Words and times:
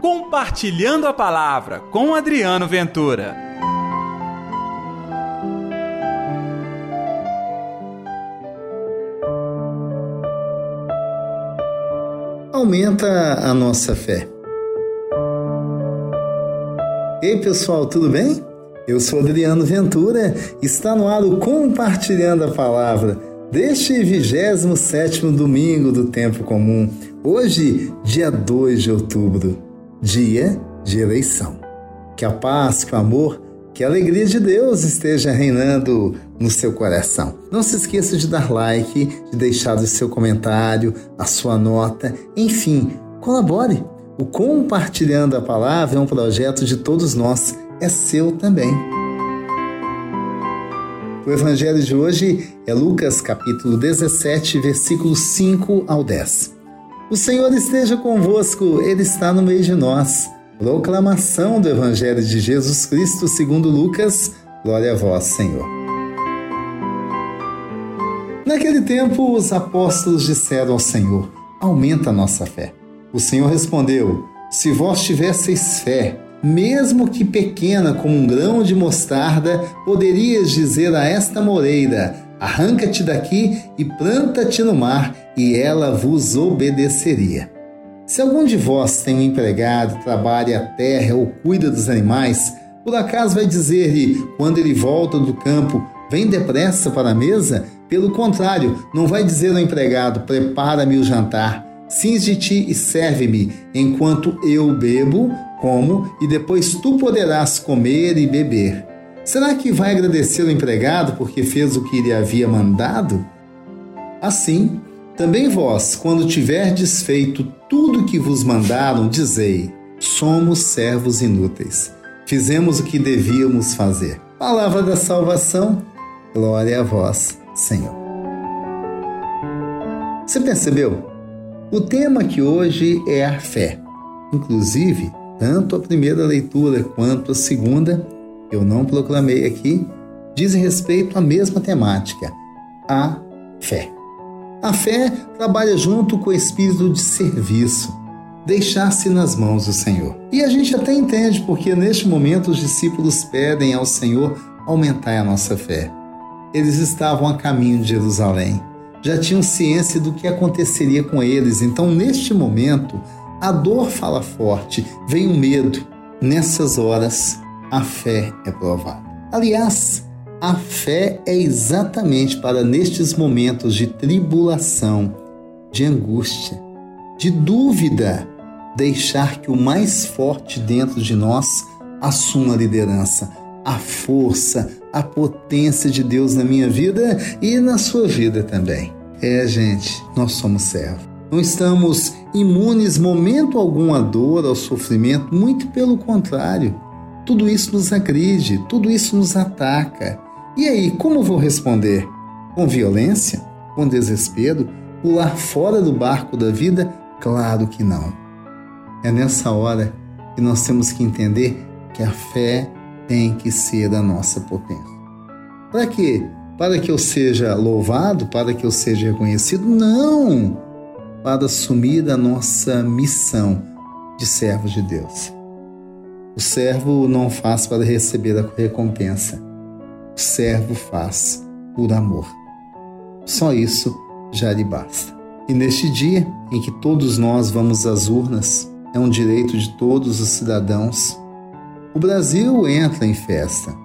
Compartilhando 0.00 1.06
a 1.06 1.12
Palavra 1.12 1.78
com 1.78 2.14
Adriano 2.14 2.66
Ventura. 2.66 3.36
Aumenta 12.50 13.06
a 13.42 13.52
nossa 13.52 13.94
fé. 13.94 14.26
Ei 17.22 17.38
pessoal, 17.40 17.86
tudo 17.86 18.08
bem? 18.08 18.42
Eu 18.88 18.98
sou 18.98 19.20
Adriano 19.20 19.66
Ventura, 19.66 20.34
está 20.62 20.96
no 20.96 21.08
ar 21.08 21.22
o 21.22 21.36
Compartilhando 21.36 22.44
a 22.44 22.50
Palavra 22.50 23.18
deste 23.52 24.02
27 24.02 25.26
domingo 25.26 25.92
do 25.92 26.06
Tempo 26.06 26.42
Comum, 26.44 26.88
hoje, 27.22 27.92
dia 28.02 28.30
2 28.30 28.82
de 28.82 28.92
outubro, 28.92 29.69
dia 30.00 30.60
de 30.84 30.98
eleição. 31.00 31.58
Que 32.16 32.24
a 32.24 32.30
paz, 32.30 32.84
que 32.84 32.94
o 32.94 32.98
amor, 32.98 33.40
que 33.72 33.84
a 33.84 33.86
alegria 33.86 34.26
de 34.26 34.38
Deus 34.38 34.84
esteja 34.84 35.30
reinando 35.30 36.14
no 36.38 36.50
seu 36.50 36.72
coração. 36.72 37.34
Não 37.50 37.62
se 37.62 37.76
esqueça 37.76 38.16
de 38.16 38.26
dar 38.26 38.50
like, 38.50 39.06
de 39.30 39.36
deixar 39.36 39.76
o 39.76 39.86
seu 39.86 40.08
comentário, 40.08 40.94
a 41.18 41.24
sua 41.24 41.56
nota, 41.56 42.14
enfim, 42.36 42.92
colabore. 43.20 43.82
O 44.18 44.26
Compartilhando 44.26 45.36
a 45.36 45.40
Palavra 45.40 45.98
é 45.98 46.00
um 46.00 46.06
projeto 46.06 46.64
de 46.64 46.76
todos 46.76 47.14
nós 47.14 47.54
é 47.80 47.88
seu 47.88 48.32
também. 48.32 48.70
O 51.26 51.30
evangelho 51.30 51.82
de 51.82 51.94
hoje 51.94 52.48
é 52.66 52.74
Lucas 52.74 53.20
capítulo 53.20 53.76
17, 53.76 54.60
versículos 54.60 55.20
5 55.20 55.84
ao 55.86 56.04
10. 56.04 56.59
O 57.10 57.16
Senhor 57.16 57.52
esteja 57.52 57.96
convosco, 57.96 58.80
ele 58.82 59.02
está 59.02 59.32
no 59.32 59.42
meio 59.42 59.64
de 59.64 59.74
nós. 59.74 60.30
Proclamação 60.60 61.60
do 61.60 61.68
evangelho 61.68 62.22
de 62.22 62.38
Jesus 62.38 62.86
Cristo, 62.86 63.26
segundo 63.26 63.68
Lucas. 63.68 64.30
Glória 64.62 64.92
a 64.92 64.94
vós, 64.94 65.24
Senhor. 65.24 65.66
Naquele 68.46 68.82
tempo, 68.82 69.34
os 69.34 69.52
apóstolos 69.52 70.22
disseram 70.22 70.74
ao 70.74 70.78
Senhor: 70.78 71.28
Aumenta 71.60 72.10
a 72.10 72.12
nossa 72.12 72.46
fé. 72.46 72.72
O 73.12 73.18
Senhor 73.18 73.50
respondeu: 73.50 74.24
Se 74.48 74.70
vós 74.70 75.02
tivesseis 75.02 75.80
fé, 75.80 76.16
mesmo 76.40 77.08
que 77.08 77.24
pequena 77.24 77.92
como 77.92 78.14
um 78.14 78.24
grão 78.24 78.62
de 78.62 78.76
mostarda, 78.76 79.58
poderias 79.84 80.52
dizer 80.52 80.94
a 80.94 81.04
esta 81.04 81.40
moreira: 81.40 82.29
Arranca-te 82.40 83.02
daqui 83.02 83.62
e 83.76 83.84
planta-te 83.84 84.62
no 84.62 84.74
mar, 84.74 85.14
e 85.36 85.54
ela 85.54 85.92
vos 85.92 86.34
obedeceria. 86.34 87.50
Se 88.06 88.20
algum 88.20 88.44
de 88.44 88.56
vós 88.56 89.02
tem 89.02 89.14
um 89.14 89.22
empregado, 89.22 90.02
trabalha 90.02 90.58
a 90.58 90.66
terra 90.66 91.14
ou 91.14 91.26
cuida 91.26 91.70
dos 91.70 91.88
animais, 91.88 92.52
por 92.82 92.94
acaso 92.94 93.34
vai 93.34 93.46
dizer-lhe, 93.46 94.16
quando 94.36 94.58
ele 94.58 94.72
volta 94.72 95.18
do 95.18 95.34
campo, 95.34 95.86
vem 96.10 96.26
depressa 96.26 96.90
para 96.90 97.10
a 97.10 97.14
mesa? 97.14 97.66
Pelo 97.88 98.10
contrário, 98.10 98.84
não 98.94 99.06
vai 99.06 99.22
dizer 99.22 99.52
ao 99.52 99.58
empregado, 99.58 100.20
prepara-me 100.20 100.96
o 100.96 101.04
jantar, 101.04 101.64
cinge-te 101.88 102.68
e 102.68 102.74
serve-me, 102.74 103.52
enquanto 103.74 104.38
eu 104.42 104.74
bebo 104.74 105.30
como 105.60 106.10
e 106.20 106.26
depois 106.26 106.74
tu 106.74 106.96
poderás 106.96 107.58
comer 107.58 108.16
e 108.16 108.26
beber. 108.26 108.89
Será 109.30 109.54
que 109.54 109.70
vai 109.70 109.92
agradecer 109.92 110.42
o 110.42 110.50
empregado 110.50 111.12
porque 111.12 111.44
fez 111.44 111.76
o 111.76 111.84
que 111.84 111.98
ele 111.98 112.12
havia 112.12 112.48
mandado? 112.48 113.24
Assim, 114.20 114.80
também 115.16 115.48
vós, 115.48 115.94
quando 115.94 116.26
tiverdes 116.26 117.04
feito 117.04 117.44
tudo 117.68 118.00
o 118.00 118.06
que 118.06 118.18
vos 118.18 118.42
mandaram, 118.42 119.06
dizei: 119.06 119.72
somos 120.00 120.58
servos 120.58 121.22
inúteis. 121.22 121.94
Fizemos 122.26 122.80
o 122.80 122.82
que 122.82 122.98
devíamos 122.98 123.72
fazer. 123.74 124.20
Palavra 124.36 124.82
da 124.82 124.96
salvação, 124.96 125.80
glória 126.34 126.80
a 126.80 126.82
vós, 126.82 127.38
Senhor. 127.54 127.94
Você 130.26 130.40
percebeu? 130.40 131.08
O 131.70 131.80
tema 131.80 132.24
que 132.24 132.42
hoje 132.42 133.00
é 133.06 133.24
a 133.24 133.38
fé. 133.38 133.78
Inclusive, 134.32 135.08
tanto 135.38 135.76
a 135.76 135.78
primeira 135.78 136.26
leitura 136.26 136.82
quanto 136.82 137.30
a 137.30 137.34
segunda, 137.36 138.04
eu 138.50 138.64
não 138.64 138.84
proclamei 138.84 139.46
aqui, 139.46 139.86
dizem 140.34 140.62
respeito 140.62 141.18
à 141.18 141.20
mesma 141.20 141.60
temática, 141.60 142.32
a 142.88 143.16
fé. 143.60 143.90
A 144.62 144.72
fé 144.72 145.10
trabalha 145.36 145.76
junto 145.76 146.18
com 146.18 146.30
o 146.30 146.34
espírito 146.34 146.90
de 146.90 147.00
serviço, 147.00 147.92
deixar-se 148.44 149.08
nas 149.08 149.34
mãos 149.34 149.66
do 149.66 149.72
Senhor. 149.72 150.16
E 150.30 150.42
a 150.42 150.48
gente 150.48 150.74
até 150.74 150.92
entende 150.92 151.40
porque 151.42 151.74
neste 151.74 152.06
momento 152.06 152.50
os 152.50 152.58
discípulos 152.58 153.24
pedem 153.24 153.74
ao 153.74 153.86
Senhor 153.86 154.38
aumentar 154.66 155.18
a 155.18 155.24
nossa 155.24 155.56
fé. 155.56 155.90
Eles 156.52 156.76
estavam 156.78 157.28
a 157.28 157.36
caminho 157.36 157.80
de 157.80 157.88
Jerusalém, 157.88 158.60
já 159.02 159.18
tinham 159.18 159.42
ciência 159.42 159.98
do 159.98 160.12
que 160.12 160.26
aconteceria 160.26 161.02
com 161.02 161.22
eles, 161.22 161.62
então 161.62 161.90
neste 161.90 162.34
momento 162.34 163.00
a 163.40 163.50
dor 163.50 163.88
fala 163.88 164.20
forte, 164.20 164.86
vem 165.08 165.26
o 165.26 165.38
medo. 165.38 165.86
Nessas 166.20 166.76
horas, 166.76 167.40
a 167.70 167.82
fé 167.82 168.32
é 168.44 168.50
provada. 168.50 169.02
Aliás, 169.32 170.04
a 170.40 170.54
fé 170.54 171.20
é 171.26 171.36
exatamente 171.36 172.38
para 172.38 172.64
nestes 172.64 173.14
momentos 173.14 173.74
de 173.74 173.86
tribulação, 173.86 175.14
de 175.70 175.84
angústia, 175.84 176.60
de 177.18 177.30
dúvida, 177.30 178.26
deixar 178.76 179.40
que 179.40 179.50
o 179.50 179.56
mais 179.56 180.06
forte 180.06 180.58
dentro 180.58 181.00
de 181.00 181.14
nós 181.14 181.46
assuma 182.00 182.54
a 182.54 182.56
liderança, 182.56 183.30
a 183.64 183.78
força, 183.78 184.70
a 184.92 185.02
potência 185.02 185.90
de 185.90 186.02
Deus 186.02 186.34
na 186.34 186.44
minha 186.44 186.68
vida 186.68 187.18
e 187.40 187.58
na 187.58 187.78
sua 187.78 188.08
vida 188.08 188.42
também. 188.42 188.92
É, 189.20 189.46
gente, 189.46 190.02
nós 190.16 190.32
somos 190.32 190.62
servos. 190.62 191.08
Não 191.30 191.38
estamos 191.38 192.14
imunes 192.34 192.98
momento 192.98 193.58
algum 193.58 193.94
à 193.94 194.00
dor, 194.00 194.44
ao 194.46 194.56
sofrimento, 194.56 195.32
muito 195.32 195.68
pelo 195.68 195.98
contrário. 195.98 196.74
Tudo 197.30 197.48
isso 197.48 197.72
nos 197.72 197.92
agride, 197.92 198.58
tudo 198.68 198.90
isso 198.90 199.14
nos 199.14 199.36
ataca. 199.36 200.18
E 200.56 200.66
aí, 200.66 200.90
como 200.90 201.22
vou 201.22 201.36
responder? 201.36 202.04
Com 202.56 202.66
violência? 202.66 203.40
Com 203.76 203.86
desespero? 203.86 204.68
Pular 205.00 205.36
fora 205.36 205.80
do 205.80 205.92
barco 205.92 206.36
da 206.36 206.50
vida? 206.50 206.92
Claro 207.20 207.68
que 207.68 207.84
não. 207.84 208.12
É 209.04 209.12
nessa 209.12 209.52
hora 209.52 209.94
que 210.34 210.42
nós 210.42 210.66
temos 210.66 210.90
que 210.90 211.04
entender 211.04 211.64
que 211.94 212.02
a 212.02 212.10
fé 212.10 212.68
tem 213.06 213.36
que 213.36 213.52
ser 213.52 213.94
a 213.94 214.02
nossa 214.02 214.40
potência. 214.40 214.98
Para 215.70 215.86
quê? 215.86 216.26
Para 216.58 216.80
que 216.80 216.90
eu 216.90 216.98
seja 216.98 217.54
louvado? 217.54 218.26
Para 218.26 218.52
que 218.52 218.66
eu 218.66 218.72
seja 218.72 219.12
reconhecido? 219.12 219.64
Não! 219.64 220.58
para 221.22 221.44
assumir 221.44 222.10
a 222.10 222.16
nossa 222.16 222.82
missão 222.82 223.62
de 224.18 224.26
servos 224.26 224.72
de 224.72 224.82
Deus. 224.82 225.39
O 226.40 226.42
servo 226.42 227.06
não 227.06 227.28
faz 227.28 227.66
para 227.66 227.84
receber 227.84 228.38
a 228.38 228.48
recompensa. 228.56 229.38
O 230.16 230.18
servo 230.18 230.74
faz 230.74 231.46
por 231.76 231.92
amor. 231.92 232.26
Só 233.26 233.52
isso 233.52 233.94
já 234.32 234.50
lhe 234.50 234.64
basta. 234.64 235.14
E 235.46 235.52
neste 235.52 235.90
dia 235.90 236.26
em 236.50 236.62
que 236.62 236.70
todos 236.80 237.18
nós 237.18 237.50
vamos 237.50 237.86
às 237.86 238.08
urnas, 238.08 238.66
é 238.94 238.98
um 238.98 239.10
direito 239.10 239.58
de 239.58 239.68
todos 239.76 240.18
os 240.18 240.30
cidadãos, 240.30 241.14
o 241.94 241.98
Brasil 241.98 242.66
entra 242.66 243.04
em 243.04 243.12
festa. 243.12 243.76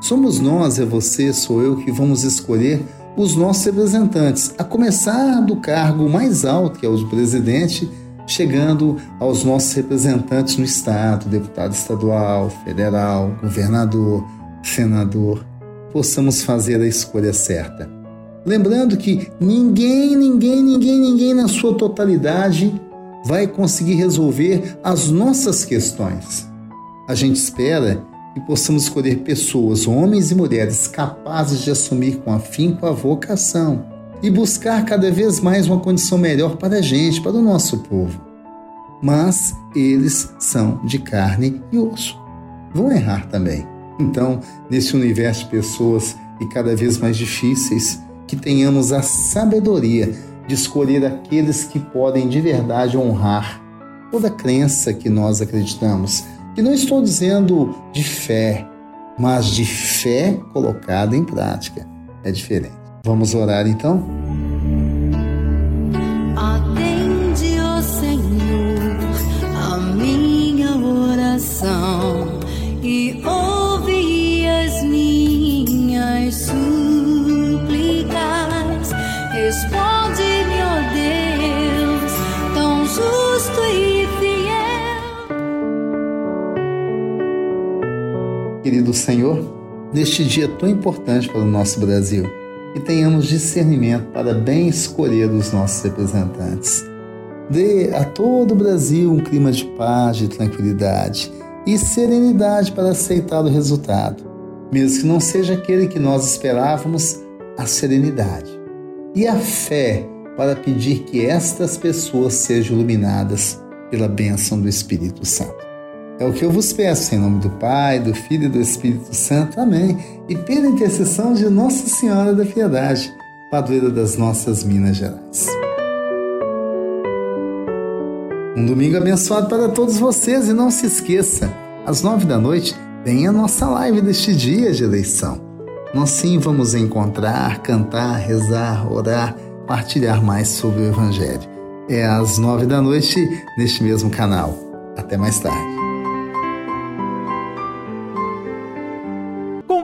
Somos 0.00 0.40
nós, 0.40 0.78
é 0.78 0.86
você, 0.86 1.34
sou 1.34 1.60
eu 1.60 1.76
que 1.76 1.92
vamos 1.92 2.24
escolher 2.24 2.82
os 3.14 3.36
nossos 3.36 3.62
representantes, 3.62 4.54
a 4.56 4.64
começar 4.64 5.42
do 5.42 5.56
cargo 5.56 6.08
mais 6.08 6.46
alto, 6.46 6.78
que 6.80 6.86
é 6.86 6.88
o 6.88 6.96
de 6.96 7.04
presidente, 7.04 7.90
chegando 8.26 8.96
aos 9.20 9.44
nossos 9.44 9.72
representantes 9.74 10.56
no 10.56 10.64
Estado, 10.64 11.28
deputado 11.28 11.72
estadual, 11.72 12.50
federal, 12.64 13.36
governador, 13.42 14.24
senador, 14.62 15.44
possamos 15.92 16.42
fazer 16.42 16.80
a 16.80 16.86
escolha 16.86 17.32
certa. 17.32 17.90
Lembrando 18.44 18.96
que 18.96 19.28
ninguém, 19.40 20.16
ninguém, 20.16 20.62
ninguém, 20.62 20.98
ninguém 20.98 21.34
na 21.34 21.48
sua 21.48 21.74
totalidade 21.74 22.80
vai 23.24 23.46
conseguir 23.46 23.94
resolver 23.94 24.78
as 24.82 25.08
nossas 25.08 25.64
questões. 25.64 26.46
A 27.08 27.14
gente 27.14 27.36
espera 27.36 28.02
e 28.36 28.40
possamos 28.40 28.84
escolher 28.84 29.18
pessoas, 29.18 29.86
homens 29.86 30.30
e 30.30 30.34
mulheres, 30.34 30.86
capazes 30.86 31.60
de 31.60 31.70
assumir 31.70 32.16
com 32.16 32.32
afinco 32.32 32.86
a 32.86 32.90
vocação 32.90 33.93
e 34.24 34.30
buscar 34.30 34.86
cada 34.86 35.10
vez 35.10 35.38
mais 35.38 35.66
uma 35.66 35.78
condição 35.78 36.16
melhor 36.16 36.56
para 36.56 36.78
a 36.78 36.80
gente, 36.80 37.20
para 37.20 37.32
o 37.32 37.42
nosso 37.42 37.80
povo. 37.80 38.18
Mas 39.02 39.54
eles 39.76 40.32
são 40.38 40.80
de 40.82 40.98
carne 40.98 41.60
e 41.70 41.78
osso. 41.78 42.18
Vão 42.72 42.90
errar 42.90 43.26
também. 43.28 43.66
Então, 44.00 44.40
nesse 44.70 44.96
universo 44.96 45.44
de 45.44 45.50
pessoas 45.50 46.16
e 46.40 46.46
cada 46.46 46.74
vez 46.74 46.96
mais 46.96 47.18
difíceis, 47.18 48.00
que 48.26 48.34
tenhamos 48.34 48.92
a 48.92 49.02
sabedoria 49.02 50.10
de 50.48 50.54
escolher 50.54 51.04
aqueles 51.04 51.64
que 51.64 51.78
podem 51.78 52.26
de 52.26 52.40
verdade 52.40 52.96
honrar 52.96 53.60
toda 54.10 54.30
crença 54.30 54.94
que 54.94 55.10
nós 55.10 55.42
acreditamos. 55.42 56.24
E 56.56 56.62
não 56.62 56.72
estou 56.72 57.02
dizendo 57.02 57.74
de 57.92 58.02
fé, 58.02 58.66
mas 59.18 59.48
de 59.48 59.66
fé 59.66 60.40
colocada 60.50 61.14
em 61.14 61.24
prática. 61.24 61.86
É 62.24 62.32
diferente. 62.32 62.83
Vamos 63.04 63.34
orar 63.34 63.66
então? 63.66 64.02
Atende, 66.34 67.60
ó 67.60 67.82
Senhor, 67.82 68.96
a 69.54 69.76
minha 69.78 70.74
oração 70.74 72.40
e 72.82 73.22
ouve 73.22 74.46
as 74.46 74.82
minhas 74.84 76.34
súplicas. 76.46 76.54
Responde-me, 79.34 80.62
ó 80.64 80.80
Deus, 80.94 82.12
tão 82.54 82.86
justo 82.86 83.60
e 83.70 84.08
fiel. 84.18 85.42
Querido 88.62 88.94
Senhor, 88.94 89.44
neste 89.92 90.24
dia 90.24 90.48
tão 90.48 90.66
importante 90.70 91.28
para 91.28 91.42
o 91.42 91.44
nosso 91.44 91.78
Brasil, 91.78 92.24
que 92.74 92.80
tenhamos 92.80 93.26
discernimento 93.26 94.10
para 94.10 94.34
bem 94.34 94.66
escolher 94.66 95.30
os 95.30 95.52
nossos 95.52 95.80
representantes. 95.84 96.84
Dê 97.48 97.94
a 97.94 98.04
todo 98.04 98.52
o 98.52 98.56
Brasil 98.56 99.12
um 99.12 99.20
clima 99.20 99.52
de 99.52 99.64
paz, 99.76 100.16
de 100.16 100.26
tranquilidade 100.26 101.32
e 101.64 101.78
serenidade 101.78 102.72
para 102.72 102.90
aceitar 102.90 103.42
o 103.42 103.48
resultado, 103.48 104.24
mesmo 104.72 105.02
que 105.02 105.06
não 105.06 105.20
seja 105.20 105.54
aquele 105.54 105.86
que 105.86 106.00
nós 106.00 106.32
esperávamos, 106.32 107.20
a 107.56 107.64
serenidade 107.64 108.50
e 109.14 109.24
a 109.28 109.36
fé 109.36 110.04
para 110.36 110.56
pedir 110.56 111.04
que 111.04 111.24
estas 111.24 111.76
pessoas 111.76 112.34
sejam 112.34 112.76
iluminadas 112.76 113.62
pela 113.88 114.08
bênção 114.08 114.60
do 114.60 114.68
Espírito 114.68 115.24
Santo. 115.24 115.63
É 116.18 116.24
o 116.24 116.32
que 116.32 116.44
eu 116.44 116.50
vos 116.50 116.72
peço, 116.72 117.14
em 117.14 117.18
nome 117.18 117.40
do 117.40 117.50
Pai, 117.50 117.98
do 117.98 118.14
Filho 118.14 118.44
e 118.44 118.48
do 118.48 118.60
Espírito 118.60 119.14
Santo. 119.14 119.60
Amém. 119.60 119.98
E 120.28 120.36
pela 120.36 120.68
intercessão 120.68 121.34
de 121.34 121.48
Nossa 121.48 121.88
Senhora 121.88 122.32
da 122.32 122.44
Piedade, 122.44 123.12
padroeira 123.50 123.90
das 123.90 124.16
nossas 124.16 124.62
Minas 124.62 124.96
Gerais. 124.96 125.48
Um 128.56 128.64
domingo 128.64 128.96
abençoado 128.96 129.48
para 129.48 129.68
todos 129.68 129.98
vocês 129.98 130.48
e 130.48 130.52
não 130.52 130.70
se 130.70 130.86
esqueça, 130.86 131.52
às 131.84 132.02
nove 132.02 132.24
da 132.24 132.38
noite 132.38 132.74
tem 133.04 133.26
a 133.26 133.32
nossa 133.32 133.68
live 133.68 134.00
deste 134.00 134.34
dia 134.34 134.72
de 134.72 134.84
eleição. 134.84 135.38
Nós 135.92 136.10
sim 136.10 136.38
vamos 136.38 136.74
encontrar, 136.74 137.58
cantar, 137.58 138.14
rezar, 138.16 138.90
orar, 138.90 139.36
partilhar 139.66 140.22
mais 140.22 140.48
sobre 140.48 140.82
o 140.82 140.86
Evangelho. 140.86 141.42
É 141.88 142.06
às 142.06 142.38
nove 142.38 142.64
da 142.64 142.80
noite 142.80 143.16
neste 143.58 143.82
mesmo 143.82 144.08
canal. 144.08 144.56
Até 144.96 145.16
mais 145.16 145.38
tarde. 145.38 145.83